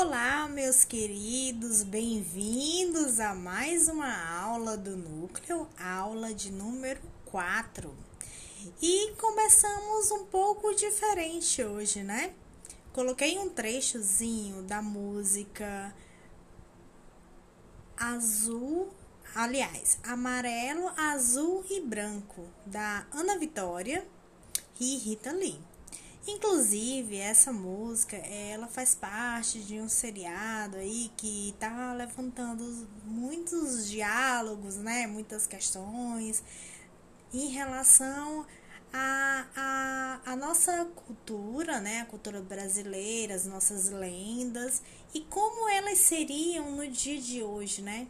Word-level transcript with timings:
Olá, 0.00 0.46
meus 0.46 0.84
queridos, 0.84 1.82
bem-vindos 1.82 3.18
a 3.18 3.34
mais 3.34 3.88
uma 3.88 4.38
aula 4.40 4.76
do 4.76 4.96
Núcleo, 4.96 5.68
aula 5.76 6.32
de 6.32 6.52
número 6.52 7.00
4. 7.24 7.92
E 8.80 9.12
começamos 9.18 10.12
um 10.12 10.24
pouco 10.26 10.72
diferente 10.72 11.64
hoje, 11.64 12.04
né? 12.04 12.32
Coloquei 12.92 13.40
um 13.40 13.48
trechozinho 13.48 14.62
da 14.62 14.80
música 14.80 15.92
Azul, 17.96 18.90
aliás, 19.34 19.98
Amarelo, 20.04 20.92
Azul 20.96 21.64
e 21.68 21.80
Branco, 21.80 22.46
da 22.64 23.04
Ana 23.10 23.36
Vitória 23.36 24.06
e 24.78 24.96
Rita 24.96 25.32
Lee. 25.32 25.60
Inclusive, 26.30 27.16
essa 27.16 27.50
música, 27.50 28.14
ela 28.14 28.68
faz 28.68 28.94
parte 28.94 29.60
de 29.60 29.80
um 29.80 29.88
seriado 29.88 30.76
aí 30.76 31.10
que 31.16 31.54
tá 31.58 31.94
levantando 31.94 32.86
muitos 33.06 33.88
diálogos, 33.88 34.76
né? 34.76 35.06
Muitas 35.06 35.46
questões 35.46 36.42
em 37.32 37.48
relação 37.48 38.44
a, 38.92 39.46
a, 39.56 40.32
a 40.32 40.36
nossa 40.36 40.84
cultura, 40.94 41.80
né? 41.80 42.02
A 42.02 42.04
cultura 42.04 42.42
brasileira, 42.42 43.34
as 43.34 43.46
nossas 43.46 43.88
lendas 43.88 44.82
e 45.14 45.22
como 45.22 45.66
elas 45.70 45.96
seriam 45.96 46.72
no 46.72 46.86
dia 46.88 47.18
de 47.18 47.42
hoje, 47.42 47.80
né? 47.80 48.06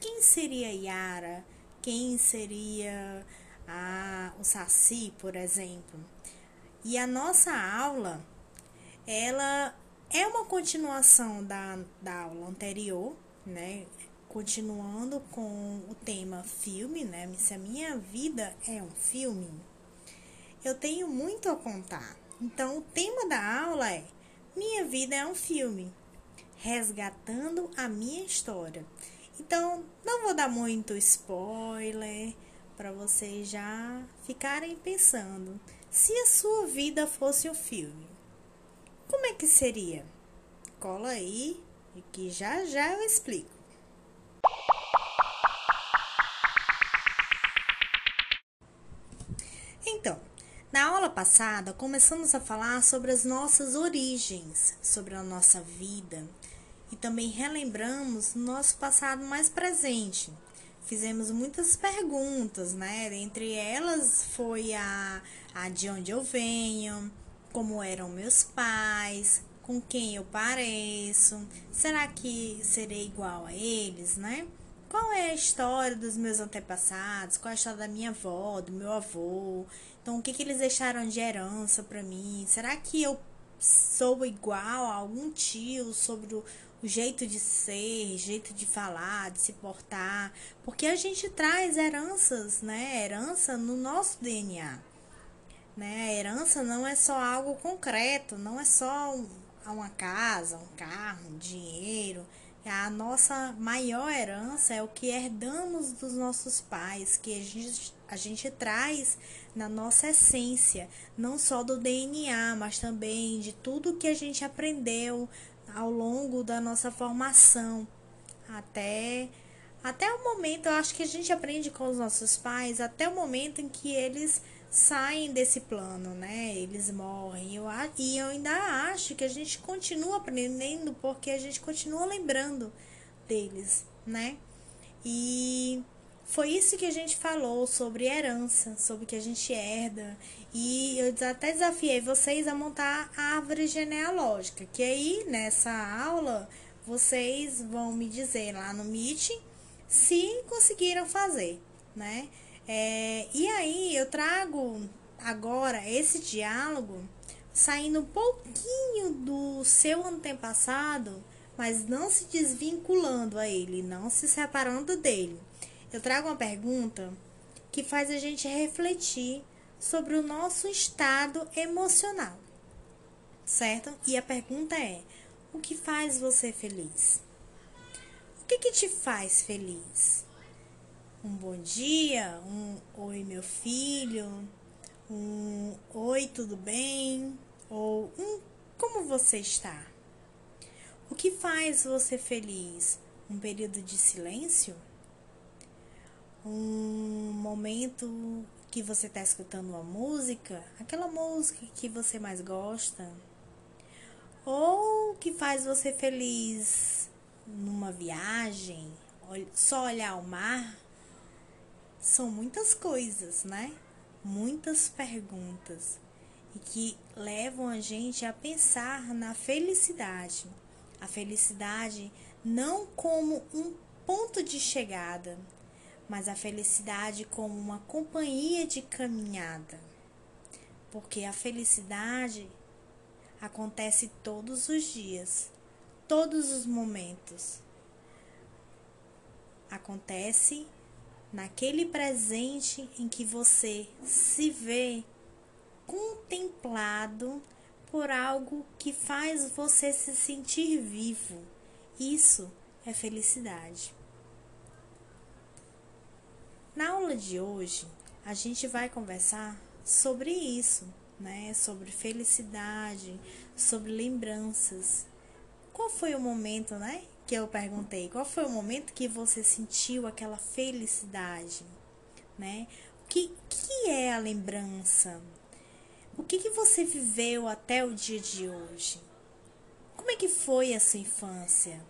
Quem 0.00 0.20
seria 0.20 0.72
Yara? 0.72 1.44
Quem 1.80 2.18
seria 2.18 3.24
a, 3.68 4.32
o 4.40 4.42
Saci, 4.42 5.14
por 5.20 5.36
exemplo? 5.36 6.00
E 6.82 6.96
a 6.96 7.06
nossa 7.06 7.52
aula, 7.52 8.24
ela 9.06 9.74
é 10.08 10.26
uma 10.26 10.46
continuação 10.46 11.44
da, 11.44 11.78
da 12.00 12.22
aula 12.22 12.48
anterior, 12.48 13.14
né? 13.44 13.86
Continuando 14.28 15.20
com 15.30 15.82
o 15.90 15.94
tema 15.94 16.42
filme, 16.42 17.04
né? 17.04 17.30
Se 17.36 17.52
a 17.52 17.58
minha 17.58 17.98
vida 17.98 18.56
é 18.66 18.82
um 18.82 18.90
filme, 18.92 19.50
eu 20.64 20.74
tenho 20.74 21.06
muito 21.06 21.50
a 21.50 21.56
contar. 21.56 22.16
Então, 22.40 22.78
o 22.78 22.82
tema 22.82 23.28
da 23.28 23.62
aula 23.62 23.92
é 23.92 24.04
Minha 24.56 24.86
vida 24.86 25.14
é 25.14 25.26
um 25.26 25.34
filme, 25.34 25.92
resgatando 26.56 27.70
a 27.76 27.90
minha 27.90 28.24
história. 28.24 28.86
Então, 29.38 29.84
não 30.02 30.22
vou 30.22 30.32
dar 30.34 30.48
muito 30.48 30.96
spoiler 30.96 32.34
para 32.74 32.90
vocês 32.90 33.50
já 33.50 34.02
ficarem 34.24 34.76
pensando. 34.76 35.60
Se 35.90 36.12
a 36.12 36.26
sua 36.26 36.68
vida 36.68 37.04
fosse 37.04 37.50
um 37.50 37.54
filme, 37.54 38.06
como 39.08 39.26
é 39.26 39.32
que 39.32 39.48
seria? 39.48 40.06
Cola 40.78 41.08
aí 41.08 41.60
e 41.96 42.02
que 42.12 42.30
já 42.30 42.64
já 42.64 42.92
eu 42.92 43.02
explico. 43.02 43.50
Então, 49.84 50.20
na 50.70 50.86
aula 50.86 51.10
passada 51.10 51.72
começamos 51.72 52.36
a 52.36 52.40
falar 52.40 52.84
sobre 52.84 53.10
as 53.10 53.24
nossas 53.24 53.74
origens, 53.74 54.78
sobre 54.80 55.16
a 55.16 55.24
nossa 55.24 55.60
vida 55.60 56.24
e 56.92 56.94
também 56.94 57.30
relembramos 57.30 58.36
nosso 58.36 58.76
passado 58.76 59.24
mais 59.24 59.48
presente. 59.48 60.32
Fizemos 60.86 61.30
muitas 61.30 61.76
perguntas, 61.76 62.72
né? 62.74 63.14
Entre 63.14 63.52
elas 63.52 64.24
foi 64.34 64.74
a 64.74 65.22
a 65.54 65.68
de 65.68 65.88
onde 65.88 66.10
eu 66.10 66.22
venho, 66.22 67.10
como 67.52 67.82
eram 67.82 68.08
meus 68.08 68.44
pais, 68.44 69.42
com 69.62 69.80
quem 69.80 70.16
eu 70.16 70.24
pareço, 70.24 71.46
será 71.72 72.06
que 72.08 72.60
serei 72.62 73.06
igual 73.06 73.46
a 73.46 73.52
eles, 73.52 74.16
né? 74.16 74.46
Qual 74.88 75.12
é 75.12 75.30
a 75.30 75.34
história 75.34 75.94
dos 75.94 76.16
meus 76.16 76.40
antepassados? 76.40 77.36
Qual 77.36 77.50
é 77.50 77.52
a 77.52 77.54
história 77.54 77.78
da 77.78 77.86
minha 77.86 78.10
avó, 78.10 78.60
do 78.60 78.72
meu 78.72 78.90
avô? 78.90 79.64
Então, 80.02 80.18
o 80.18 80.22
que, 80.22 80.32
que 80.32 80.42
eles 80.42 80.58
deixaram 80.58 81.08
de 81.08 81.20
herança 81.20 81.84
para 81.84 82.02
mim? 82.02 82.44
Será 82.48 82.76
que 82.76 83.00
eu 83.00 83.16
sou 83.60 84.24
igual 84.24 84.86
a 84.86 84.94
algum 84.94 85.30
tio 85.30 85.92
sobre 85.92 86.34
o, 86.34 86.42
o 86.82 86.88
jeito 86.88 87.26
de 87.26 87.38
ser, 87.38 88.16
jeito 88.16 88.54
de 88.54 88.66
falar, 88.66 89.30
de 89.30 89.38
se 89.40 89.52
portar? 89.52 90.32
Porque 90.64 90.86
a 90.86 90.96
gente 90.96 91.28
traz 91.28 91.76
heranças, 91.76 92.62
né? 92.62 93.04
Herança 93.04 93.56
no 93.58 93.76
nosso 93.76 94.18
DNA. 94.22 94.78
Né? 95.76 96.08
A 96.08 96.12
herança 96.14 96.62
não 96.62 96.86
é 96.86 96.94
só 96.94 97.14
algo 97.14 97.54
concreto, 97.56 98.36
não 98.36 98.58
é 98.58 98.64
só 98.64 99.14
uma 99.66 99.90
casa, 99.90 100.56
um 100.56 100.76
carro, 100.76 101.28
um 101.30 101.38
dinheiro. 101.38 102.26
A 102.64 102.90
nossa 102.90 103.54
maior 103.58 104.10
herança 104.10 104.74
é 104.74 104.82
o 104.82 104.88
que 104.88 105.08
herdamos 105.08 105.92
dos 105.92 106.12
nossos 106.12 106.60
pais, 106.60 107.16
que 107.16 107.38
a 107.38 107.42
gente, 107.42 107.94
a 108.08 108.16
gente 108.16 108.50
traz 108.50 109.16
na 109.54 109.68
nossa 109.68 110.08
essência, 110.08 110.88
não 111.16 111.38
só 111.38 111.62
do 111.62 111.78
DNA, 111.78 112.54
mas 112.56 112.78
também 112.78 113.40
de 113.40 113.52
tudo 113.52 113.96
que 113.96 114.06
a 114.06 114.14
gente 114.14 114.44
aprendeu 114.44 115.28
ao 115.74 115.90
longo 115.90 116.42
da 116.42 116.60
nossa 116.60 116.90
formação 116.90 117.86
até 118.48 119.28
até 119.82 120.12
o 120.12 120.22
momento, 120.22 120.66
eu 120.66 120.72
acho 120.72 120.94
que 120.94 121.02
a 121.02 121.06
gente 121.06 121.32
aprende 121.32 121.70
com 121.70 121.88
os 121.88 121.96
nossos 121.96 122.36
pais 122.36 122.80
até 122.80 123.08
o 123.08 123.14
momento 123.14 123.62
em 123.62 123.68
que 123.68 123.94
eles 123.94 124.42
saem 124.70 125.32
desse 125.32 125.60
plano, 125.60 126.14
né? 126.14 126.54
Eles 126.54 126.90
morrem. 126.90 127.56
Eu, 127.56 127.64
e 127.98 128.18
eu 128.18 128.26
ainda 128.26 128.50
acho 128.92 129.14
que 129.14 129.24
a 129.24 129.28
gente 129.28 129.58
continua 129.58 130.18
aprendendo 130.18 130.94
porque 131.00 131.30
a 131.30 131.38
gente 131.38 131.60
continua 131.60 132.04
lembrando 132.04 132.70
deles, 133.26 133.86
né? 134.06 134.36
E 135.02 135.82
foi 136.30 136.50
isso 136.50 136.76
que 136.76 136.86
a 136.86 136.92
gente 136.92 137.16
falou 137.16 137.66
sobre 137.66 138.04
herança, 138.04 138.76
sobre 138.78 139.04
que 139.04 139.16
a 139.16 139.20
gente 139.20 139.52
herda. 139.52 140.16
E 140.54 140.96
eu 140.96 141.12
até 141.28 141.52
desafiei 141.52 142.00
vocês 142.00 142.46
a 142.46 142.54
montar 142.54 143.10
a 143.16 143.34
árvore 143.34 143.66
genealógica, 143.66 144.64
que 144.72 144.80
aí 144.80 145.24
nessa 145.26 145.72
aula 145.72 146.48
vocês 146.86 147.60
vão 147.60 147.92
me 147.92 148.08
dizer 148.08 148.52
lá 148.52 148.72
no 148.72 148.84
Meet 148.84 149.30
se 149.88 150.44
conseguiram 150.48 151.04
fazer, 151.04 151.60
né? 151.96 152.28
É, 152.68 153.26
e 153.34 153.48
aí 153.48 153.96
eu 153.96 154.06
trago 154.06 154.88
agora 155.18 155.82
esse 155.90 156.20
diálogo 156.20 157.02
saindo 157.52 158.00
um 158.00 158.04
pouquinho 158.04 159.14
do 159.14 159.64
seu 159.64 160.06
antepassado, 160.06 161.24
mas 161.58 161.88
não 161.88 162.08
se 162.08 162.26
desvinculando 162.26 163.36
a 163.36 163.48
ele, 163.48 163.82
não 163.82 164.08
se 164.08 164.28
separando 164.28 164.96
dele. 164.96 165.49
Eu 165.92 166.00
trago 166.00 166.28
uma 166.28 166.36
pergunta 166.36 167.12
que 167.72 167.82
faz 167.82 168.10
a 168.10 168.18
gente 168.18 168.46
refletir 168.48 169.42
sobre 169.78 170.14
o 170.14 170.22
nosso 170.22 170.68
estado 170.68 171.46
emocional, 171.56 172.38
certo? 173.44 173.92
E 174.06 174.16
a 174.16 174.22
pergunta 174.22 174.76
é: 174.76 175.02
o 175.52 175.58
que 175.58 175.76
faz 175.76 176.18
você 176.18 176.52
feliz? 176.52 177.20
O 178.42 178.46
que, 178.46 178.58
que 178.58 178.72
te 178.72 178.88
faz 178.88 179.42
feliz? 179.42 180.24
um 181.22 181.36
bom 181.36 181.56
dia, 181.60 182.40
um 182.46 182.78
oi 182.96 183.22
meu 183.22 183.42
filho, 183.42 184.48
um 185.10 185.76
oi 185.92 186.26
tudo 186.26 186.56
bem 186.56 187.38
ou 187.68 188.10
um 188.18 188.40
como 188.78 189.04
você 189.04 189.36
está? 189.36 189.86
O 191.10 191.14
que 191.14 191.30
faz 191.30 191.84
você 191.84 192.16
feliz? 192.16 192.98
Um 193.28 193.38
período 193.38 193.82
de 193.82 193.98
silêncio? 193.98 194.74
Um 196.44 197.32
momento 197.34 198.44
que 198.70 198.82
você 198.82 199.06
está 199.06 199.20
escutando 199.20 199.68
uma 199.68 199.82
música, 199.82 200.62
aquela 200.78 201.08
música 201.08 201.66
que 201.74 201.88
você 201.88 202.18
mais 202.18 202.40
gosta? 202.40 203.10
Ou 204.44 205.14
que 205.16 205.32
faz 205.32 205.64
você 205.64 205.92
feliz 205.92 207.10
numa 207.46 207.92
viagem, 207.92 208.90
só 209.54 209.84
olhar 209.84 210.16
o 210.16 210.22
mar? 210.22 210.76
são 212.00 212.30
muitas 212.30 212.72
coisas, 212.72 213.44
né? 213.44 213.72
Muitas 214.24 214.88
perguntas 214.88 215.98
e 216.54 216.58
que 216.58 216.96
levam 217.14 217.68
a 217.68 217.78
gente 217.78 218.24
a 218.24 218.32
pensar 218.32 219.14
na 219.14 219.34
felicidade. 219.34 220.46
A 221.00 221.06
felicidade 221.06 222.10
não 222.44 222.86
como 222.96 223.42
um 223.54 223.74
ponto 224.06 224.42
de 224.42 224.58
chegada, 224.58 225.38
mas 226.10 226.26
a 226.26 226.34
felicidade 226.34 227.24
como 227.24 227.56
uma 227.56 227.78
companhia 227.86 228.66
de 228.66 228.82
caminhada. 228.82 229.78
Porque 230.90 231.22
a 231.22 231.32
felicidade 231.32 232.48
acontece 233.40 234.10
todos 234.20 234.68
os 234.68 234.82
dias, 234.92 235.52
todos 236.08 236.50
os 236.50 236.66
momentos. 236.66 237.60
Acontece 239.70 240.66
naquele 241.32 241.86
presente 241.86 242.90
em 242.98 243.08
que 243.08 243.24
você 243.24 243.88
se 244.04 244.50
vê 244.50 245.04
contemplado 245.86 247.40
por 247.88 248.10
algo 248.10 248.66
que 248.80 248.92
faz 248.92 249.52
você 249.52 249.92
se 249.92 250.16
sentir 250.16 250.80
vivo. 250.80 251.40
Isso 252.00 252.50
é 252.84 252.92
felicidade. 252.92 253.99
Na 256.74 256.90
aula 256.90 257.16
de 257.16 257.40
hoje, 257.40 257.84
a 258.24 258.32
gente 258.32 258.68
vai 258.68 258.88
conversar 258.88 259.60
sobre 259.84 260.30
isso, 260.30 260.86
né? 261.18 261.52
Sobre 261.52 261.90
felicidade, 261.90 263.20
sobre 263.56 263.90
lembranças. 263.90 265.04
Qual 265.72 265.90
foi 265.90 266.14
o 266.14 266.20
momento, 266.20 266.76
né? 266.76 267.02
Que 267.26 267.34
eu 267.34 267.48
perguntei, 267.48 268.08
qual 268.08 268.24
foi 268.24 268.44
o 268.44 268.50
momento 268.50 268.92
que 268.92 269.08
você 269.08 269.42
sentiu 269.42 270.06
aquela 270.06 270.36
felicidade, 270.36 271.64
né? 272.38 272.68
O 273.04 273.08
que, 273.08 273.32
que 273.48 273.90
é 273.90 274.14
a 274.14 274.18
lembrança? 274.18 275.20
O 276.16 276.22
que, 276.22 276.38
que 276.38 276.50
você 276.50 276.84
viveu 276.84 277.48
até 277.48 277.84
o 277.84 277.92
dia 277.92 278.20
de 278.20 278.48
hoje? 278.48 279.00
Como 279.96 280.08
é 280.08 280.14
que 280.14 280.28
foi 280.28 280.72
a 280.72 280.78
sua 280.78 281.00
infância? 281.00 281.84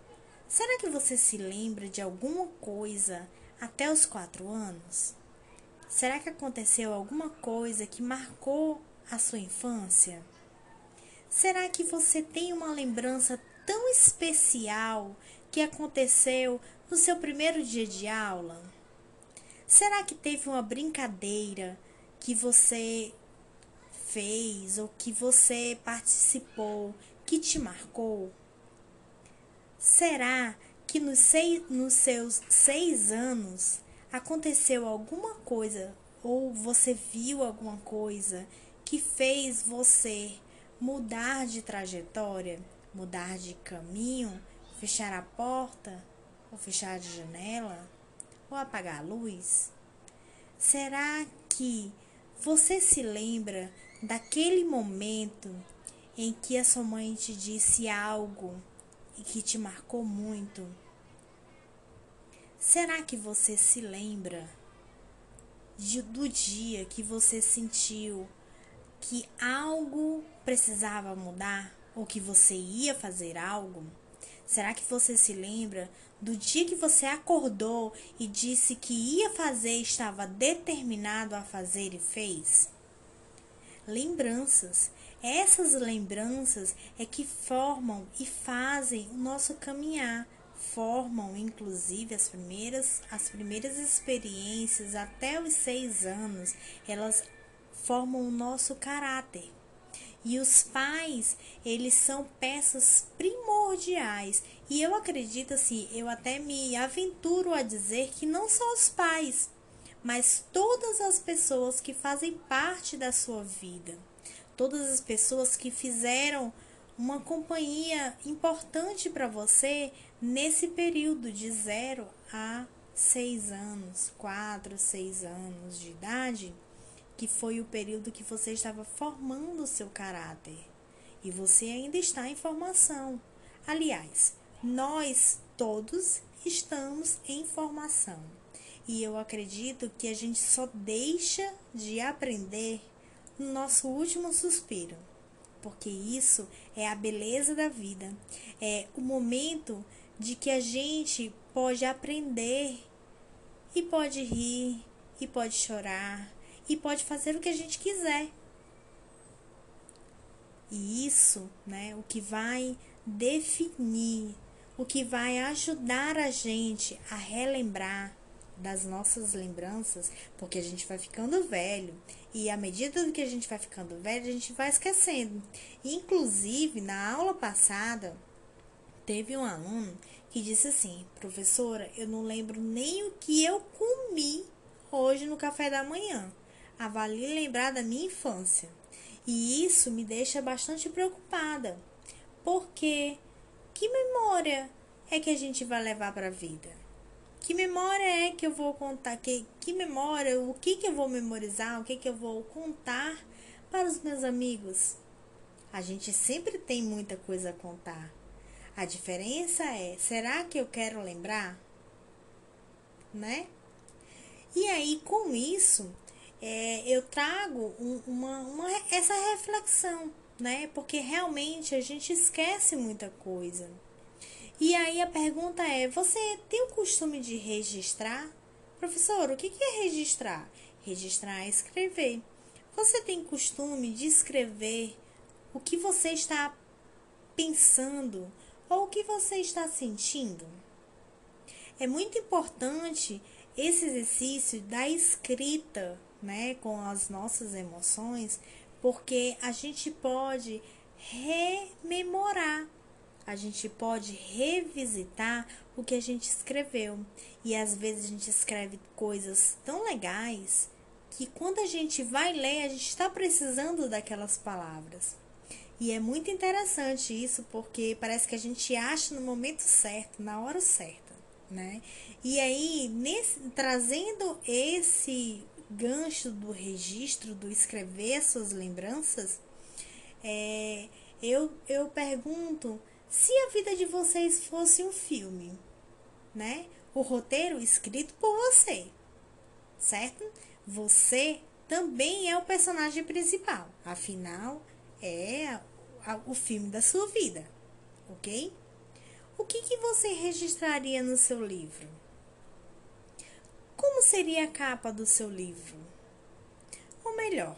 Será 0.47 0.79
que 0.79 0.89
você 0.89 1.15
se 1.15 1.37
lembra 1.37 1.87
de 1.87 2.01
alguma 2.01 2.47
coisa 2.59 3.29
até 3.61 3.91
os 3.91 4.07
quatro 4.07 4.49
anos? 4.49 5.13
Será 5.87 6.17
que 6.19 6.29
aconteceu 6.29 6.91
alguma 6.91 7.29
coisa 7.29 7.85
que 7.85 8.01
marcou 8.01 8.81
a 9.11 9.19
sua 9.19 9.37
infância? 9.37 10.23
Será 11.29 11.69
que 11.69 11.83
você 11.83 12.23
tem 12.23 12.51
uma 12.51 12.73
lembrança 12.73 13.39
tão 13.65 13.89
especial 13.89 15.15
que 15.51 15.61
aconteceu 15.61 16.59
no 16.89 16.97
seu 16.97 17.17
primeiro 17.17 17.63
dia 17.63 17.85
de 17.85 18.07
aula? 18.07 18.61
Será 19.67 20.03
que 20.03 20.15
teve 20.15 20.49
uma 20.49 20.61
brincadeira 20.61 21.79
que 22.19 22.33
você 22.33 23.13
fez 24.07 24.77
ou 24.77 24.89
que 24.97 25.13
você 25.13 25.77
participou 25.85 26.95
que 27.25 27.39
te 27.39 27.59
marcou? 27.59 28.31
Será 29.79 30.53
que 30.53 30.70
nos, 30.99 31.19
seis, 31.19 31.63
nos 31.69 31.93
seus 31.93 32.41
seis 32.49 33.11
anos 33.11 33.79
aconteceu 34.11 34.87
alguma 34.87 35.35
coisa 35.35 35.95
ou 36.23 36.53
você 36.53 36.93
viu 36.93 37.43
alguma 37.43 37.77
coisa 37.77 38.47
que 38.83 38.99
fez 38.99 39.63
você 39.63 40.33
mudar 40.79 41.47
de 41.47 41.61
trajetória, 41.61 42.59
mudar 42.93 43.37
de 43.37 43.53
caminho, 43.55 44.41
fechar 44.79 45.13
a 45.13 45.21
porta 45.21 46.03
ou 46.51 46.57
fechar 46.57 46.95
a 46.95 46.99
janela 46.99 47.89
ou 48.49 48.57
apagar 48.57 48.99
a 48.99 49.01
luz? 49.01 49.71
Será 50.57 51.25
que 51.49 51.91
você 52.41 52.81
se 52.81 53.01
lembra 53.01 53.71
daquele 54.01 54.63
momento 54.63 55.49
em 56.17 56.33
que 56.33 56.57
a 56.57 56.63
sua 56.63 56.83
mãe 56.83 57.15
te 57.15 57.35
disse 57.35 57.87
algo 57.87 58.55
e 59.21 59.23
que 59.23 59.41
te 59.43 59.57
marcou 59.59 60.03
muito? 60.03 60.67
Será 62.59 63.03
que 63.03 63.15
você 63.15 63.55
se 63.55 63.79
lembra 63.79 64.49
de, 65.77 66.01
do 66.01 66.27
dia 66.27 66.85
que 66.85 67.03
você 67.03 67.39
sentiu 67.39 68.27
que 68.99 69.29
algo 69.39 70.23
precisava 70.43 71.15
mudar 71.15 71.71
ou 71.95 72.03
que 72.03 72.19
você 72.19 72.55
ia 72.55 72.95
fazer 72.95 73.37
algo? 73.37 73.83
Será 74.47 74.73
que 74.73 74.83
você 74.89 75.15
se 75.15 75.33
lembra 75.33 75.87
do 76.19 76.35
dia 76.35 76.65
que 76.65 76.75
você 76.75 77.05
acordou 77.05 77.93
e 78.19 78.25
disse 78.25 78.75
que 78.75 78.93
ia 78.93 79.29
fazer, 79.29 79.75
estava 79.75 80.25
determinado 80.25 81.35
a 81.35 81.43
fazer 81.43 81.93
e 81.93 81.99
fez? 81.99 82.69
Lembranças. 83.87 84.91
Essas 85.23 85.73
lembranças 85.73 86.75
é 86.97 87.05
que 87.05 87.23
formam 87.23 88.07
e 88.19 88.25
fazem 88.25 89.07
o 89.11 89.17
nosso 89.17 89.53
caminhar 89.55 90.27
formam 90.73 91.35
inclusive 91.35 92.13
as 92.13 92.29
primeiras 92.29 93.01
as 93.09 93.29
primeiras 93.29 93.77
experiências 93.77 94.95
até 94.95 95.41
os 95.41 95.53
seis 95.53 96.05
anos 96.05 96.53
elas 96.87 97.23
formam 97.83 98.27
o 98.27 98.31
nosso 98.31 98.75
caráter. 98.75 99.51
E 100.25 100.39
os 100.39 100.63
pais 100.63 101.37
eles 101.63 101.93
são 101.93 102.27
peças 102.39 103.07
primordiais. 103.17 104.43
E 104.69 104.81
eu 104.81 104.95
acredito 104.95 105.53
assim 105.53 105.87
eu 105.93 106.09
até 106.09 106.39
me 106.39 106.75
aventuro 106.75 107.53
a 107.53 107.61
dizer 107.61 108.11
que 108.15 108.25
não 108.25 108.49
só 108.49 108.73
os 108.73 108.89
pais 108.89 109.49
mas 110.03 110.43
todas 110.51 110.99
as 110.99 111.19
pessoas 111.19 111.79
que 111.79 111.93
fazem 111.93 112.33
parte 112.49 112.97
da 112.97 113.11
sua 113.11 113.43
vida 113.43 113.95
todas 114.61 114.91
as 114.91 115.01
pessoas 115.01 115.55
que 115.55 115.71
fizeram 115.71 116.53
uma 116.95 117.19
companhia 117.19 118.15
importante 118.23 119.09
para 119.09 119.27
você 119.27 119.91
nesse 120.21 120.67
período 120.67 121.31
de 121.31 121.49
0 121.49 122.07
a 122.31 122.67
6 122.93 123.51
anos, 123.51 124.13
4, 124.19 124.77
6 124.77 125.23
anos 125.23 125.79
de 125.79 125.89
idade, 125.89 126.53
que 127.17 127.27
foi 127.27 127.59
o 127.59 127.65
período 127.65 128.11
que 128.11 128.21
você 128.21 128.53
estava 128.53 128.85
formando 128.85 129.63
o 129.63 129.67
seu 129.67 129.89
caráter 129.89 130.59
e 131.23 131.31
você 131.31 131.65
ainda 131.65 131.97
está 131.97 132.29
em 132.29 132.35
formação. 132.35 133.19
Aliás, 133.65 134.35
nós 134.61 135.39
todos 135.57 136.21
estamos 136.45 137.17
em 137.27 137.47
formação. 137.47 138.21
E 138.87 139.01
eu 139.01 139.17
acredito 139.17 139.91
que 139.97 140.07
a 140.07 140.13
gente 140.13 140.37
só 140.37 140.69
deixa 140.71 141.51
de 141.73 141.99
aprender 141.99 142.79
no 143.41 143.51
nosso 143.51 143.87
último 143.87 144.31
suspiro, 144.31 144.95
porque 145.61 145.89
isso 145.89 146.47
é 146.75 146.87
a 146.87 146.95
beleza 146.95 147.55
da 147.55 147.67
vida, 147.67 148.15
é 148.61 148.87
o 148.95 149.01
momento 149.01 149.83
de 150.19 150.35
que 150.35 150.51
a 150.51 150.59
gente 150.59 151.33
pode 151.53 151.83
aprender 151.83 152.79
e 153.73 153.81
pode 153.81 154.23
rir 154.23 154.85
e 155.19 155.27
pode 155.27 155.55
chorar 155.55 156.31
e 156.69 156.77
pode 156.77 157.03
fazer 157.03 157.35
o 157.35 157.39
que 157.39 157.49
a 157.49 157.55
gente 157.55 157.79
quiser. 157.79 158.29
E 160.69 161.05
isso, 161.05 161.49
né, 161.65 161.95
o 161.95 162.03
que 162.03 162.21
vai 162.21 162.77
definir, 163.05 164.35
o 164.77 164.85
que 164.85 165.03
vai 165.03 165.39
ajudar 165.39 166.17
a 166.17 166.31
gente 166.31 166.99
a 167.09 167.15
relembrar 167.15 168.15
das 168.61 168.85
nossas 168.85 169.33
lembranças, 169.33 170.11
porque 170.37 170.59
a 170.59 170.63
gente 170.63 170.87
vai 170.87 170.97
ficando 170.97 171.43
velho 171.43 171.93
e 172.33 172.49
à 172.49 172.55
medida 172.55 173.11
que 173.11 173.21
a 173.21 173.29
gente 173.29 173.47
vai 173.47 173.59
ficando 173.59 174.01
velho, 174.01 174.27
a 174.27 174.31
gente 174.31 174.53
vai 174.53 174.69
esquecendo. 174.69 175.41
Inclusive, 175.83 176.79
na 176.79 177.13
aula 177.13 177.33
passada, 177.33 178.15
teve 179.05 179.35
um 179.35 179.43
aluno 179.43 179.97
que 180.29 180.41
disse 180.41 180.69
assim: 180.69 181.05
Professora, 181.19 181.91
eu 181.97 182.07
não 182.07 182.23
lembro 182.23 182.59
nem 182.59 183.05
o 183.07 183.11
que 183.11 183.43
eu 183.43 183.59
comi 183.59 184.45
hoje 184.89 185.25
no 185.25 185.35
café 185.35 185.69
da 185.69 185.83
manhã. 185.83 186.31
Avalie 186.79 187.35
lembrar 187.35 187.71
da 187.71 187.83
minha 187.83 188.05
infância. 188.05 188.69
E 189.27 189.65
isso 189.65 189.91
me 189.91 190.05
deixa 190.05 190.41
bastante 190.41 190.89
preocupada. 190.89 191.77
Porque 192.43 193.17
que 193.73 193.89
memória 193.89 194.69
é 195.09 195.19
que 195.19 195.29
a 195.29 195.37
gente 195.37 195.65
vai 195.65 195.83
levar 195.83 196.13
para 196.13 196.27
a 196.27 196.31
vida? 196.31 196.69
Que 197.51 197.55
memória 197.55 198.27
é 198.27 198.31
que 198.31 198.47
eu 198.47 198.53
vou 198.53 198.73
contar? 198.73 199.17
Que, 199.17 199.45
que 199.59 199.73
memória, 199.73 200.39
o 200.39 200.53
que, 200.53 200.77
que 200.77 200.87
eu 200.87 200.95
vou 200.95 201.09
memorizar? 201.09 201.81
O 201.81 201.83
que, 201.83 201.97
que 201.97 202.07
eu 202.07 202.15
vou 202.15 202.43
contar 202.43 203.21
para 203.69 203.85
os 203.89 204.01
meus 204.01 204.23
amigos? 204.23 204.95
A 205.73 205.81
gente 205.81 206.13
sempre 206.13 206.57
tem 206.57 206.81
muita 206.81 207.17
coisa 207.17 207.49
a 207.49 207.53
contar. 207.53 208.09
A 208.73 208.85
diferença 208.85 209.65
é, 209.65 209.97
será 209.99 210.45
que 210.45 210.57
eu 210.57 210.65
quero 210.65 211.03
lembrar? 211.03 211.59
Né? 213.13 213.47
E 214.55 214.69
aí, 214.69 215.01
com 215.03 215.35
isso, 215.35 215.93
é, 216.41 216.87
eu 216.87 217.01
trago 217.01 217.75
um, 217.77 218.01
uma, 218.07 218.39
uma, 218.39 218.71
essa 218.89 219.13
reflexão, 219.31 220.09
né? 220.39 220.67
Porque 220.73 220.99
realmente 220.99 221.75
a 221.75 221.81
gente 221.81 222.13
esquece 222.13 222.77
muita 222.77 223.09
coisa. 223.09 223.69
E 224.61 224.75
aí 224.75 225.01
a 225.01 225.07
pergunta 225.07 225.63
é: 225.63 225.87
você 225.87 226.37
tem 226.47 226.61
o 226.65 226.67
costume 226.75 227.19
de 227.19 227.35
registrar? 227.35 228.29
Professor, 228.77 229.31
o 229.31 229.35
que 229.35 229.51
é 229.59 229.81
registrar? 229.81 230.47
Registrar 230.83 231.43
é 231.43 231.49
escrever. 231.49 232.21
Você 232.75 233.01
tem 233.01 233.23
costume 233.23 233.91
de 233.91 234.05
escrever 234.05 234.95
o 235.51 235.59
que 235.59 235.77
você 235.77 236.09
está 236.09 236.55
pensando, 237.35 238.31
ou 238.69 238.83
o 238.83 238.87
que 238.87 239.01
você 239.01 239.37
está 239.37 239.67
sentindo? 239.67 240.45
É 241.79 241.87
muito 241.87 242.19
importante 242.19 243.19
esse 243.57 243.87
exercício 243.87 244.61
da 244.61 244.87
escrita, 244.87 245.99
né, 246.21 246.53
com 246.61 246.79
as 246.79 247.09
nossas 247.09 247.55
emoções, 247.55 248.39
porque 248.79 249.35
a 249.41 249.51
gente 249.51 249.89
pode 249.89 250.61
rememorar, 250.97 252.67
a 253.25 253.35
gente 253.35 253.69
pode 253.69 254.13
revisitar 254.13 255.47
o 255.75 255.83
que 255.83 255.95
a 255.95 256.01
gente 256.01 256.23
escreveu. 256.23 256.99
E 257.43 257.55
às 257.55 257.75
vezes 257.75 258.05
a 258.05 258.07
gente 258.07 258.29
escreve 258.29 258.79
coisas 258.95 259.57
tão 259.65 259.85
legais 259.85 260.69
que 261.11 261.25
quando 261.25 261.59
a 261.59 261.65
gente 261.65 262.03
vai 262.03 262.33
ler, 262.33 262.63
a 262.63 262.69
gente 262.69 262.87
está 262.87 263.09
precisando 263.09 263.89
daquelas 263.89 264.37
palavras. 264.37 265.15
E 265.79 265.91
é 265.91 265.99
muito 265.99 266.29
interessante 266.29 267.11
isso, 267.11 267.43
porque 267.51 267.97
parece 267.99 268.27
que 268.27 268.35
a 268.35 268.39
gente 268.39 268.75
acha 268.75 269.15
no 269.15 269.21
momento 269.21 269.61
certo, 269.61 270.21
na 270.21 270.39
hora 270.39 270.61
certa, 270.61 271.13
né? 271.49 271.81
E 272.23 272.39
aí, 272.39 272.87
nesse, 272.87 273.39
trazendo 273.55 274.39
esse 274.47 275.43
gancho 275.71 276.29
do 276.29 276.51
registro, 276.51 277.33
do 277.33 277.49
escrever 277.49 278.21
suas 278.21 278.51
lembranças, 278.51 279.39
é, 280.23 280.87
eu, 281.21 281.51
eu 281.67 281.87
pergunto 281.87 282.79
se 283.11 283.33
a 283.39 283.49
vida 283.49 283.75
de 283.75 283.85
vocês 283.85 284.45
fosse 284.45 284.81
um 284.81 284.91
filme, 284.91 285.59
né? 286.33 286.65
O 286.93 287.01
roteiro 287.01 287.59
escrito 287.59 288.13
por 288.13 288.33
você, 288.37 288.87
certo? 289.77 290.23
Você 290.65 291.41
também 291.67 292.31
é 292.31 292.37
o 292.37 292.45
personagem 292.45 293.03
principal, 293.03 293.67
afinal, 293.83 294.61
é 295.01 295.59
o 296.25 296.33
filme 296.33 296.69
da 296.69 296.81
sua 296.81 297.05
vida, 297.07 297.45
ok? 298.09 298.53
O 299.37 299.43
que, 299.43 299.61
que 299.61 299.77
você 299.77 300.13
registraria 300.13 301.03
no 301.03 301.17
seu 301.17 301.45
livro? 301.45 301.89
Como 303.75 304.01
seria 304.01 304.45
a 304.45 304.51
capa 304.51 304.91
do 304.91 305.05
seu 305.05 305.29
livro? 305.29 305.75
Ou 307.03 307.15
melhor, 307.17 307.57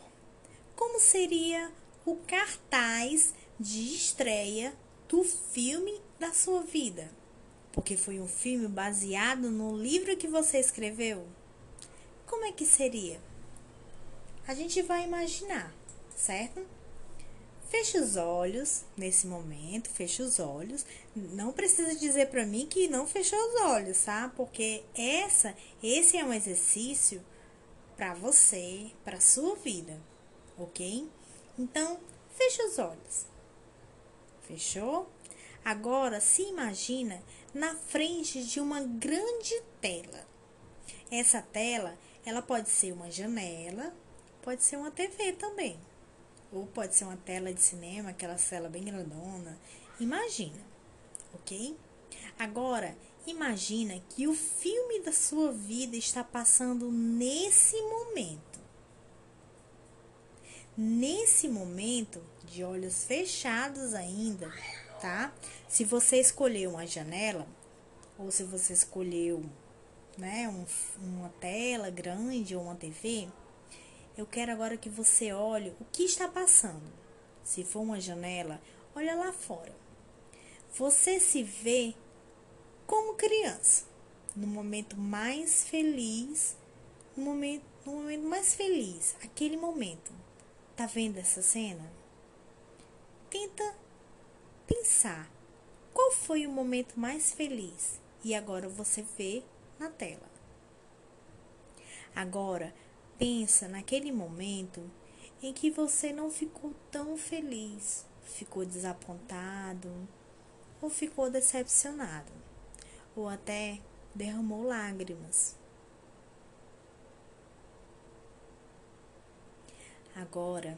como 0.75 0.99
seria 0.99 1.71
o 2.05 2.15
cartaz 2.15 3.35
de 3.59 3.93
estreia 3.93 4.73
do 5.13 5.23
filme 5.23 6.01
da 6.17 6.33
sua 6.33 6.63
vida? 6.63 7.07
Porque 7.71 7.95
foi 7.95 8.19
um 8.19 8.27
filme 8.27 8.67
baseado 8.67 9.51
no 9.51 9.77
livro 9.77 10.17
que 10.17 10.27
você 10.27 10.57
escreveu? 10.57 11.27
Como 12.25 12.43
é 12.45 12.51
que 12.51 12.65
seria? 12.65 13.21
A 14.47 14.55
gente 14.55 14.81
vai 14.81 15.03
imaginar, 15.03 15.71
certo? 16.15 16.65
Feche 17.69 17.99
os 17.99 18.15
olhos 18.15 18.85
nesse 18.97 19.27
momento, 19.27 19.87
feche 19.87 20.23
os 20.23 20.39
olhos. 20.39 20.83
Não 21.15 21.53
precisa 21.53 21.93
dizer 21.95 22.29
para 22.31 22.43
mim 22.43 22.65
que 22.65 22.87
não 22.87 23.05
fechou 23.05 23.37
os 23.37 23.61
olhos, 23.61 24.03
tá? 24.03 24.33
Porque 24.35 24.83
essa, 24.97 25.55
esse 25.83 26.17
é 26.17 26.25
um 26.25 26.33
exercício 26.33 27.23
para 27.95 28.15
você, 28.15 28.89
para 29.05 29.21
sua 29.21 29.55
vida, 29.57 29.95
ok? 30.57 31.07
Então, 31.55 31.99
feche 32.35 32.63
os 32.63 32.79
olhos. 32.79 33.32
Fechou? 34.47 35.09
Agora 35.63 36.19
se 36.19 36.43
imagina 36.43 37.21
na 37.53 37.75
frente 37.75 38.43
de 38.43 38.59
uma 38.59 38.81
grande 38.81 39.61
tela. 39.79 40.27
Essa 41.09 41.41
tela, 41.41 41.97
ela 42.25 42.41
pode 42.41 42.69
ser 42.69 42.91
uma 42.91 43.09
janela, 43.09 43.93
pode 44.41 44.63
ser 44.63 44.77
uma 44.77 44.91
TV 44.91 45.33
também 45.33 45.79
ou 46.53 46.67
pode 46.67 46.95
ser 46.95 47.05
uma 47.05 47.17
tela 47.17 47.51
de 47.51 47.61
cinema, 47.61 48.11
aquela 48.11 48.35
tela 48.35 48.69
bem 48.69 48.83
grandona. 48.83 49.57
Imagina, 49.99 50.61
ok? 51.33 51.75
Agora, 52.37 52.95
imagina 53.25 53.99
que 54.09 54.27
o 54.27 54.35
filme 54.35 54.99
da 54.99 55.11
sua 55.11 55.51
vida 55.51 55.97
está 55.97 56.23
passando 56.23 56.91
nesse 56.91 57.81
momento. 57.81 58.52
Nesse 60.75 61.47
momento, 61.47 62.19
de 62.45 62.63
olhos 62.63 63.03
fechados 63.03 63.93
ainda, 63.93 64.51
tá? 64.99 65.31
Se 65.67 65.83
você 65.83 66.19
escolheu 66.19 66.71
uma 66.71 66.87
janela, 66.87 67.47
ou 68.17 68.31
se 68.31 68.43
você 68.43 68.73
escolheu 68.73 69.43
né, 70.17 70.49
um, 70.49 70.65
uma 70.99 71.29
tela 71.39 71.91
grande 71.91 72.55
ou 72.55 72.63
uma 72.63 72.73
TV, 72.73 73.27
eu 74.17 74.25
quero 74.25 74.51
agora 74.51 74.75
que 74.75 74.89
você 74.89 75.31
olhe 75.31 75.75
o 75.79 75.85
que 75.91 76.05
está 76.05 76.27
passando. 76.27 76.91
Se 77.43 77.63
for 77.63 77.81
uma 77.81 78.01
janela, 78.01 78.59
olha 78.95 79.13
lá 79.13 79.31
fora. 79.31 79.75
Você 80.75 81.19
se 81.19 81.43
vê 81.43 81.93
como 82.87 83.13
criança, 83.13 83.85
no 84.35 84.47
momento 84.47 84.97
mais 84.97 85.65
feliz, 85.65 86.57
no 87.15 87.25
momento, 87.25 87.63
no 87.85 87.91
momento 87.93 88.23
mais 88.23 88.55
feliz, 88.55 89.15
aquele 89.23 89.55
momento. 89.55 90.22
Tá 90.75 90.85
vendo 90.85 91.17
essa 91.17 91.41
cena? 91.41 91.91
Tenta 93.29 93.75
pensar 94.67 95.29
qual 95.93 96.11
foi 96.11 96.45
o 96.45 96.51
momento 96.51 96.99
mais 96.99 97.33
feliz 97.33 97.99
e 98.23 98.33
agora 98.33 98.67
você 98.67 99.03
vê 99.17 99.43
na 99.79 99.89
tela. 99.89 100.31
Agora, 102.15 102.73
Pensa 103.17 103.67
naquele 103.67 104.11
momento 104.11 104.81
em 105.41 105.53
que 105.53 105.69
você 105.69 106.11
não 106.11 106.31
ficou 106.31 106.73
tão 106.91 107.15
feliz, 107.15 108.05
ficou 108.23 108.65
desapontado, 108.65 109.89
ou 110.81 110.89
ficou 110.89 111.29
decepcionado, 111.29 112.31
ou 113.15 113.29
até 113.29 113.79
derramou 114.15 114.63
lágrimas. 114.63 115.55
Agora, 120.15 120.77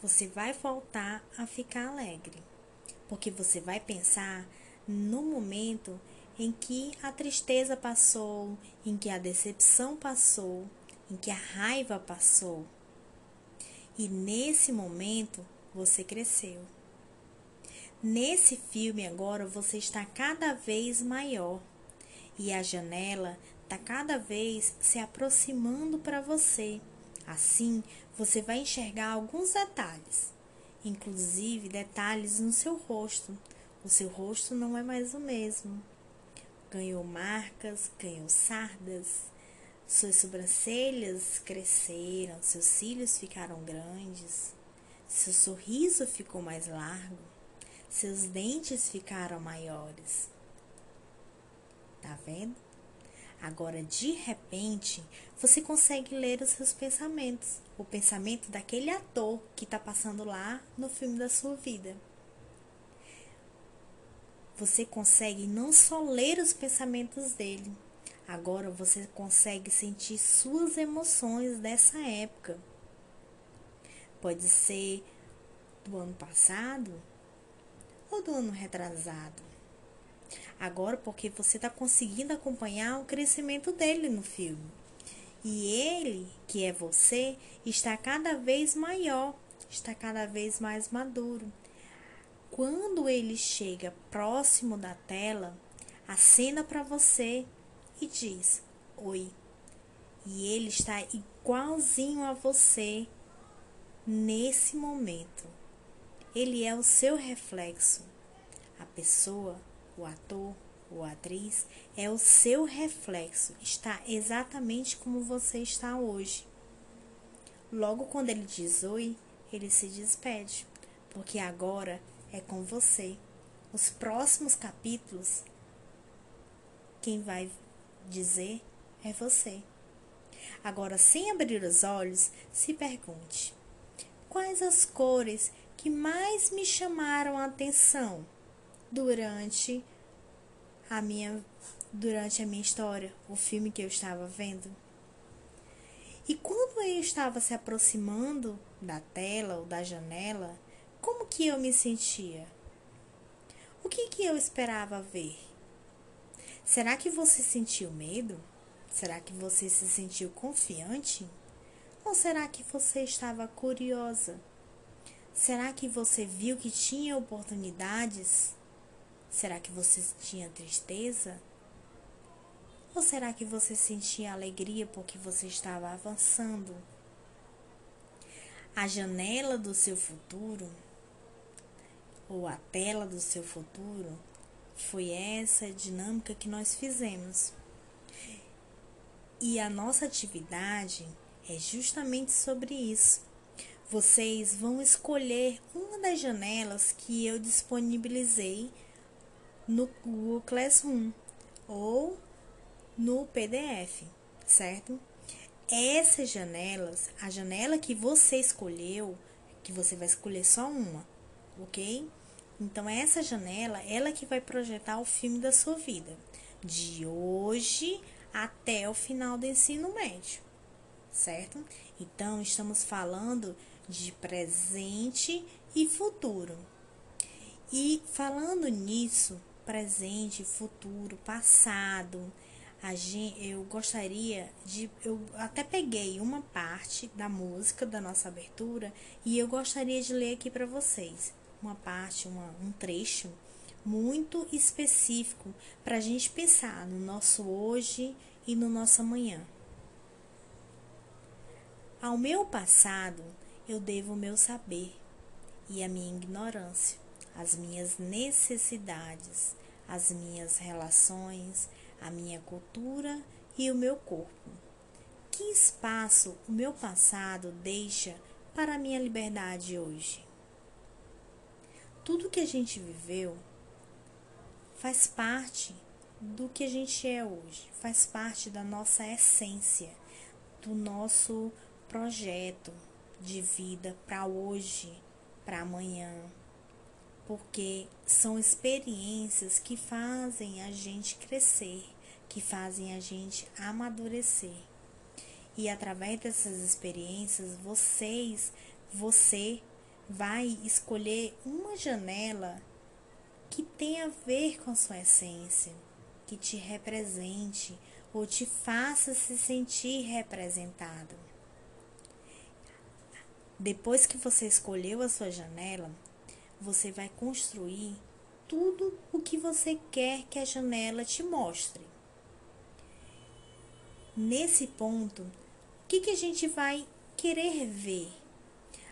você 0.00 0.26
vai 0.26 0.52
voltar 0.52 1.22
a 1.36 1.46
ficar 1.46 1.88
alegre, 1.88 2.42
porque 3.08 3.30
você 3.30 3.60
vai 3.60 3.80
pensar 3.80 4.46
no 4.86 5.22
momento 5.22 6.00
em 6.38 6.52
que 6.52 6.92
a 7.02 7.10
tristeza 7.10 7.76
passou, 7.76 8.56
em 8.86 8.96
que 8.96 9.10
a 9.10 9.18
decepção 9.18 9.96
passou, 9.96 10.66
em 11.10 11.16
que 11.16 11.30
a 11.30 11.34
raiva 11.34 11.98
passou. 11.98 12.64
E 13.98 14.08
nesse 14.08 14.70
momento 14.70 15.44
você 15.74 16.04
cresceu. 16.04 16.60
Nesse 18.00 18.56
filme 18.56 19.06
agora 19.06 19.44
você 19.44 19.78
está 19.78 20.04
cada 20.04 20.54
vez 20.54 21.02
maior 21.02 21.60
e 22.38 22.52
a 22.52 22.62
janela 22.62 23.36
está 23.64 23.76
cada 23.76 24.16
vez 24.16 24.74
se 24.80 25.00
aproximando 25.00 25.98
para 25.98 26.20
você. 26.20 26.80
Assim, 27.28 27.84
você 28.16 28.40
vai 28.40 28.60
enxergar 28.60 29.12
alguns 29.12 29.52
detalhes, 29.52 30.32
inclusive 30.82 31.68
detalhes 31.68 32.40
no 32.40 32.50
seu 32.50 32.78
rosto. 32.78 33.36
O 33.84 33.88
seu 33.90 34.08
rosto 34.08 34.54
não 34.54 34.78
é 34.78 34.82
mais 34.82 35.12
o 35.12 35.20
mesmo. 35.20 35.82
Ganhou 36.70 37.04
marcas, 37.04 37.90
ganhou 37.98 38.30
sardas, 38.30 39.24
suas 39.86 40.16
sobrancelhas 40.16 41.38
cresceram, 41.44 42.38
seus 42.40 42.64
cílios 42.64 43.18
ficaram 43.18 43.62
grandes, 43.62 44.54
seu 45.06 45.32
sorriso 45.32 46.06
ficou 46.06 46.40
mais 46.40 46.66
largo, 46.66 47.18
seus 47.90 48.22
dentes 48.22 48.88
ficaram 48.88 49.38
maiores. 49.38 50.30
Tá 52.00 52.18
vendo? 52.24 52.67
Agora, 53.40 53.82
de 53.82 54.12
repente, 54.12 55.02
você 55.40 55.60
consegue 55.60 56.14
ler 56.14 56.42
os 56.42 56.50
seus 56.50 56.72
pensamentos, 56.72 57.58
o 57.76 57.84
pensamento 57.84 58.50
daquele 58.50 58.90
ator 58.90 59.40
que 59.54 59.64
está 59.64 59.78
passando 59.78 60.24
lá 60.24 60.60
no 60.76 60.88
filme 60.88 61.18
da 61.18 61.28
sua 61.28 61.54
vida. 61.54 61.96
Você 64.56 64.84
consegue 64.84 65.46
não 65.46 65.72
só 65.72 66.00
ler 66.00 66.38
os 66.38 66.52
pensamentos 66.52 67.32
dele, 67.32 67.72
Agora 68.28 68.68
você 68.68 69.06
consegue 69.14 69.70
sentir 69.70 70.18
suas 70.18 70.76
emoções 70.76 71.56
dessa 71.60 71.96
época. 71.98 72.58
Pode 74.20 74.42
ser 74.42 75.02
do 75.86 75.96
ano 75.96 76.12
passado 76.12 76.92
ou 78.10 78.22
do 78.22 78.34
ano 78.34 78.52
retrasado. 78.52 79.47
Agora, 80.58 80.96
porque 80.96 81.30
você 81.30 81.56
está 81.56 81.70
conseguindo 81.70 82.32
acompanhar 82.32 83.00
o 83.00 83.04
crescimento 83.04 83.72
dele 83.72 84.08
no 84.08 84.22
filme. 84.22 84.70
E 85.44 85.70
ele, 85.72 86.28
que 86.46 86.64
é 86.64 86.72
você, 86.72 87.36
está 87.64 87.96
cada 87.96 88.34
vez 88.34 88.74
maior, 88.74 89.34
está 89.70 89.94
cada 89.94 90.26
vez 90.26 90.58
mais 90.58 90.90
maduro. 90.90 91.50
Quando 92.50 93.08
ele 93.08 93.36
chega 93.36 93.94
próximo 94.10 94.76
da 94.76 94.94
tela, 94.94 95.56
acena 96.06 96.64
para 96.64 96.82
você 96.82 97.46
e 98.00 98.06
diz: 98.06 98.62
Oi. 98.96 99.30
E 100.26 100.52
ele 100.52 100.68
está 100.68 101.00
igualzinho 101.12 102.24
a 102.24 102.32
você 102.32 103.06
nesse 104.06 104.76
momento. 104.76 105.46
Ele 106.34 106.64
é 106.64 106.74
o 106.74 106.82
seu 106.82 107.16
reflexo. 107.16 108.04
A 108.78 108.84
pessoa, 108.84 109.60
o 109.98 110.06
ator, 110.06 110.54
ou 110.90 111.04
atriz 111.04 111.66
é 111.96 112.08
o 112.08 112.16
seu 112.16 112.64
reflexo, 112.64 113.54
está 113.60 114.00
exatamente 114.06 114.96
como 114.96 115.20
você 115.20 115.58
está 115.58 115.98
hoje. 115.98 116.46
Logo 117.70 118.06
quando 118.06 118.30
ele 118.30 118.46
diz 118.46 118.84
oi, 118.84 119.16
ele 119.52 119.68
se 119.68 119.88
despede, 119.88 120.66
porque 121.10 121.38
agora 121.38 122.00
é 122.32 122.40
com 122.40 122.62
você. 122.62 123.18
Os 123.72 123.90
próximos 123.90 124.54
capítulos, 124.54 125.44
quem 127.02 127.20
vai 127.20 127.50
dizer 128.08 128.62
é 129.04 129.12
você. 129.12 129.62
Agora, 130.64 130.96
sem 130.96 131.30
abrir 131.30 131.62
os 131.62 131.84
olhos, 131.84 132.30
se 132.50 132.72
pergunte: 132.72 133.52
quais 134.30 134.62
as 134.62 134.86
cores 134.86 135.52
que 135.76 135.90
mais 135.90 136.50
me 136.50 136.64
chamaram 136.64 137.36
a 137.36 137.44
atenção 137.44 138.24
durante 138.90 139.84
a 140.88 141.02
minha 141.02 141.44
durante 141.92 142.42
a 142.42 142.46
minha 142.46 142.60
história, 142.60 143.14
o 143.28 143.36
filme 143.36 143.70
que 143.70 143.82
eu 143.82 143.88
estava 143.88 144.26
vendo? 144.26 144.70
E 146.28 146.34
quando 146.34 146.82
eu 146.82 147.00
estava 147.00 147.40
se 147.40 147.54
aproximando 147.54 148.58
da 148.80 149.00
tela 149.00 149.56
ou 149.56 149.64
da 149.64 149.82
janela, 149.82 150.58
como 151.00 151.26
que 151.26 151.46
eu 151.46 151.58
me 151.58 151.72
sentia? 151.72 152.46
O 153.82 153.88
que 153.88 154.08
que 154.08 154.24
eu 154.24 154.36
esperava 154.36 155.00
ver? 155.00 155.38
Será 156.64 156.96
que 156.98 157.08
você 157.08 157.42
sentiu 157.42 157.90
medo? 157.90 158.38
Será 158.90 159.20
que 159.20 159.32
você 159.32 159.70
se 159.70 159.88
sentiu 159.88 160.28
confiante? 160.30 161.26
Ou 162.04 162.14
será 162.14 162.46
que 162.46 162.62
você 162.62 163.04
estava 163.04 163.48
curiosa? 163.48 164.38
Será 165.32 165.72
que 165.72 165.88
você 165.88 166.26
viu 166.26 166.58
que 166.58 166.70
tinha 166.70 167.16
oportunidades? 167.16 168.54
Será 169.30 169.60
que 169.60 169.70
você 169.70 170.02
tinha 170.20 170.48
tristeza? 170.48 171.40
Ou 172.94 173.02
será 173.02 173.32
que 173.32 173.44
você 173.44 173.76
sentia 173.76 174.32
alegria 174.32 174.86
porque 174.86 175.18
você 175.18 175.46
estava 175.46 175.90
avançando? 175.90 176.74
A 178.74 178.88
janela 178.88 179.58
do 179.58 179.74
seu 179.74 179.96
futuro, 179.96 180.70
ou 182.28 182.46
a 182.48 182.56
tela 182.72 183.06
do 183.06 183.20
seu 183.20 183.42
futuro, 183.42 184.18
foi 184.76 185.10
essa 185.10 185.70
dinâmica 185.70 186.34
que 186.34 186.48
nós 186.48 186.74
fizemos. 186.74 187.52
E 189.40 189.60
a 189.60 189.68
nossa 189.68 190.06
atividade 190.06 191.06
é 191.48 191.58
justamente 191.58 192.32
sobre 192.32 192.74
isso. 192.74 193.20
Vocês 193.90 194.54
vão 194.54 194.82
escolher 194.82 195.60
uma 195.74 195.98
das 195.98 196.20
janelas 196.20 196.92
que 196.92 197.24
eu 197.26 197.38
disponibilizei 197.38 198.70
no 199.68 199.88
Google 200.02 200.40
Classroom 200.40 201.12
ou 201.68 202.18
no 202.96 203.26
PDF, 203.26 204.02
certo? 204.46 204.98
Essas 205.70 206.30
janelas, 206.30 207.10
a 207.20 207.28
janela 207.28 207.76
que 207.78 207.94
você 207.94 208.36
escolheu, 208.36 209.16
que 209.62 209.70
você 209.70 209.94
vai 209.94 210.06
escolher 210.06 210.44
só 210.44 210.66
uma, 210.68 211.06
ok? 211.60 212.08
Então 212.58 212.88
essa 212.88 213.22
janela, 213.22 213.80
ela 213.82 214.10
que 214.10 214.24
vai 214.24 214.40
projetar 214.40 214.98
o 214.98 215.04
filme 215.04 215.38
da 215.38 215.52
sua 215.52 215.76
vida, 215.76 216.16
de 216.64 217.06
hoje 217.06 218.00
até 218.32 218.88
o 218.88 218.94
final 218.94 219.36
do 219.36 219.46
ensino 219.46 219.92
médio, 219.92 220.40
certo? 221.12 221.62
Então, 222.00 222.40
estamos 222.40 222.84
falando 222.84 223.56
de 223.88 224.12
presente 224.12 225.44
e 225.74 225.88
futuro. 225.88 226.56
E 227.72 228.02
falando 228.12 228.68
nisso, 228.68 229.40
presente, 229.68 230.44
futuro, 230.44 231.18
passado, 231.26 232.32
gente, 232.94 233.46
eu 233.46 233.62
gostaria 233.64 234.48
de. 234.64 234.90
Eu 235.04 235.20
até 235.34 235.62
peguei 235.62 236.18
uma 236.20 236.40
parte 236.40 237.06
da 237.14 237.28
música 237.28 237.84
da 237.84 238.00
nossa 238.00 238.28
abertura 238.28 238.90
e 239.26 239.38
eu 239.38 239.46
gostaria 239.46 240.00
de 240.00 240.14
ler 240.14 240.36
aqui 240.36 240.50
para 240.50 240.64
vocês. 240.64 241.34
Uma 241.62 241.74
parte, 241.74 242.26
uma, 242.26 242.54
um 242.62 242.72
trecho 242.72 243.30
muito 243.84 244.48
específico 244.50 245.54
para 245.84 245.98
a 245.98 246.00
gente 246.00 246.30
pensar 246.30 246.86
no 246.86 246.98
nosso 247.04 247.42
hoje 247.42 248.16
e 248.46 248.56
no 248.56 248.70
nosso 248.70 249.02
amanhã. 249.02 249.46
Ao 252.00 252.16
meu 252.16 252.46
passado 252.46 253.22
eu 253.68 253.78
devo 253.78 254.14
o 254.14 254.16
meu 254.16 254.34
saber 254.34 254.94
e 255.68 255.84
a 255.84 255.88
minha 255.90 256.16
ignorância, 256.16 256.98
as 257.38 257.54
minhas 257.54 257.98
necessidades, 257.98 259.54
as 259.86 260.10
minhas 260.10 260.58
relações, 260.58 261.68
a 262.00 262.10
minha 262.10 262.40
cultura 262.40 263.22
e 263.56 263.70
o 263.70 263.76
meu 263.76 263.94
corpo. 263.94 264.50
Que 265.30 265.44
espaço 265.44 266.36
o 266.48 266.52
meu 266.52 266.72
passado 266.72 267.52
deixa 267.62 268.16
para 268.56 268.74
a 268.74 268.78
minha 268.78 268.98
liberdade 268.98 269.78
hoje? 269.78 270.26
Tudo 272.04 272.28
que 272.28 272.40
a 272.40 272.46
gente 272.46 272.80
viveu 272.80 273.38
faz 274.74 275.06
parte 275.06 275.72
do 276.20 276.48
que 276.48 276.64
a 276.64 276.68
gente 276.68 277.06
é 277.06 277.24
hoje, 277.24 277.70
faz 277.80 278.04
parte 278.04 278.50
da 278.50 278.64
nossa 278.64 279.06
essência, 279.06 279.90
do 280.60 280.74
nosso 280.74 281.52
projeto 281.88 282.72
de 283.20 283.40
vida 283.40 283.96
para 284.06 284.26
hoje, 284.26 284.92
para 285.44 285.60
amanhã, 285.60 286.12
porque 287.28 287.86
são 288.06 288.38
experiências 288.38 289.58
que 289.58 289.76
fazem 289.76 290.62
a 290.64 290.72
gente 290.72 291.16
crescer, 291.16 291.84
que 292.26 292.40
fazem 292.40 292.96
a 292.96 293.00
gente 293.00 293.46
amadurecer. 293.58 294.56
E 295.54 295.68
através 295.68 296.18
dessas 296.20 296.56
experiências, 296.60 297.54
vocês, 297.56 298.50
você 298.90 299.60
vai 300.08 300.58
escolher 300.64 301.36
uma 301.44 301.76
janela 301.76 302.62
que 303.50 303.62
tem 303.62 304.00
a 304.00 304.08
ver 304.26 304.58
com 304.62 304.70
a 304.70 304.74
sua 304.74 304.98
essência, 304.98 305.74
que 306.26 306.36
te 306.36 306.56
represente 306.56 307.78
ou 308.10 308.26
te 308.26 308.46
faça 308.46 309.12
se 309.12 309.36
sentir 309.36 310.00
representado. 310.06 311.14
Depois 313.58 314.06
que 314.06 314.16
você 314.16 314.46
escolheu 314.46 315.02
a 315.02 315.10
sua 315.10 315.30
janela, 315.30 315.90
você 316.60 316.90
vai 316.90 317.10
construir 317.16 317.94
tudo 318.46 318.98
o 319.12 319.20
que 319.20 319.36
você 319.36 319.78
quer 319.90 320.24
que 320.30 320.38
a 320.38 320.44
janela 320.44 321.04
te 321.04 321.22
mostre. 321.22 321.82
Nesse 324.16 324.66
ponto, 324.66 325.22
o 325.22 325.30
que, 325.86 326.00
que 326.00 326.10
a 326.10 326.16
gente 326.16 326.48
vai 326.48 326.86
querer 327.16 327.66
ver? 327.66 328.08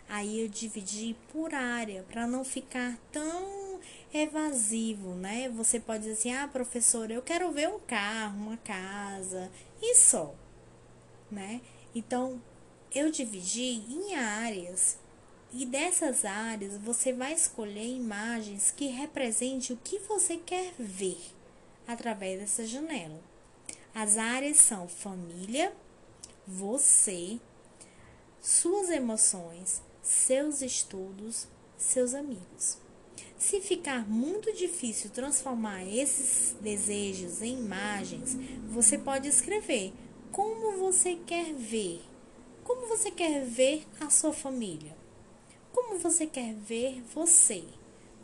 Aí 0.09 0.40
eu 0.40 0.48
dividi 0.48 1.16
por 1.33 1.52
área 1.52 2.05
para 2.05 2.26
não 2.26 2.44
ficar 2.44 2.96
tão 3.11 3.81
evasivo, 4.14 5.14
né? 5.14 5.48
Você 5.48 5.81
pode 5.81 6.05
dizer 6.05 6.12
assim: 6.12 6.33
"Ah, 6.33 6.46
professora, 6.46 7.12
eu 7.12 7.22
quero 7.22 7.50
ver 7.50 7.68
um 7.68 7.81
carro, 7.81 8.38
uma 8.38 8.57
casa 8.59 9.50
e 9.83 9.96
só", 9.96 10.33
né? 11.31 11.61
Então, 11.94 12.40
eu 12.94 13.11
dividi 13.11 13.83
em 13.88 14.14
áreas 14.14 14.98
e 15.52 15.64
dessas 15.64 16.24
áreas 16.24 16.76
você 16.78 17.12
vai 17.12 17.32
escolher 17.32 17.87
imagens 17.87 18.70
que 18.70 18.87
representem 18.87 19.74
o 19.74 19.80
que 19.82 19.98
você 20.00 20.37
quer 20.37 20.74
ver 20.78 21.18
através 21.87 22.40
dessa 22.40 22.66
janela. 22.66 23.20
As 23.94 24.18
áreas 24.18 24.59
são 24.59 24.88
família, 24.88 25.72
você, 26.46 27.40
suas 28.42 28.90
emoções, 28.90 29.80
seus 30.02 30.61
estudos, 30.61 31.48
seus 31.78 32.12
amigos. 32.14 32.78
Se 33.38 33.61
ficar 33.61 34.09
muito 34.09 34.52
difícil 34.52 35.11
transformar 35.11 35.85
esses 35.85 36.54
desejos 36.61 37.42
em 37.42 37.59
imagens, 37.59 38.37
você 38.68 38.98
pode 38.98 39.28
escrever 39.28 39.92
como 40.32 40.78
você 40.78 41.16
quer 41.26 41.54
ver. 41.54 42.02
Como 42.64 42.87
você 42.88 43.11
quer 43.11 43.44
ver 43.44 43.87
a 44.00 44.11
sua 44.11 44.32
família? 44.32 44.96
Como 45.77 45.99
você 45.99 46.27
quer 46.27 46.55
ver 46.55 47.03
você? 47.15 47.62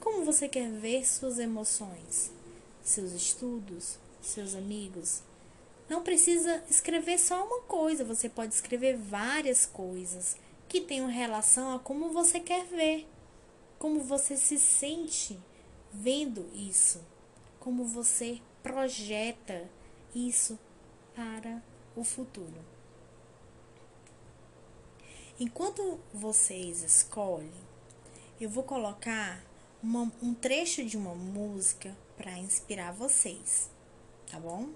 Como 0.00 0.24
você 0.24 0.48
quer 0.48 0.70
ver 0.70 1.06
suas 1.06 1.38
emoções, 1.38 2.32
seus 2.82 3.12
estudos, 3.12 3.98
seus 4.22 4.54
amigos? 4.54 5.20
Não 5.86 6.02
precisa 6.02 6.64
escrever 6.70 7.18
só 7.18 7.44
uma 7.44 7.60
coisa, 7.64 8.06
você 8.06 8.26
pode 8.26 8.54
escrever 8.54 8.96
várias 8.96 9.66
coisas 9.66 10.34
que 10.66 10.80
tenham 10.80 11.08
relação 11.08 11.76
a 11.76 11.78
como 11.78 12.08
você 12.08 12.40
quer 12.40 12.64
ver, 12.64 13.06
como 13.78 14.00
você 14.00 14.34
se 14.34 14.58
sente 14.58 15.38
vendo 15.92 16.48
isso, 16.54 17.02
como 17.60 17.84
você 17.84 18.40
projeta 18.62 19.68
isso 20.14 20.58
para 21.14 21.62
o 21.94 22.02
futuro. 22.02 22.64
Enquanto 25.44 25.98
vocês 26.14 26.84
escolhem, 26.84 27.50
eu 28.40 28.48
vou 28.48 28.62
colocar 28.62 29.42
uma, 29.82 30.02
um 30.22 30.32
trecho 30.32 30.84
de 30.84 30.96
uma 30.96 31.16
música 31.16 31.96
para 32.16 32.38
inspirar 32.38 32.92
vocês. 32.92 33.68
tá 34.30 34.38
bom? 34.38 34.68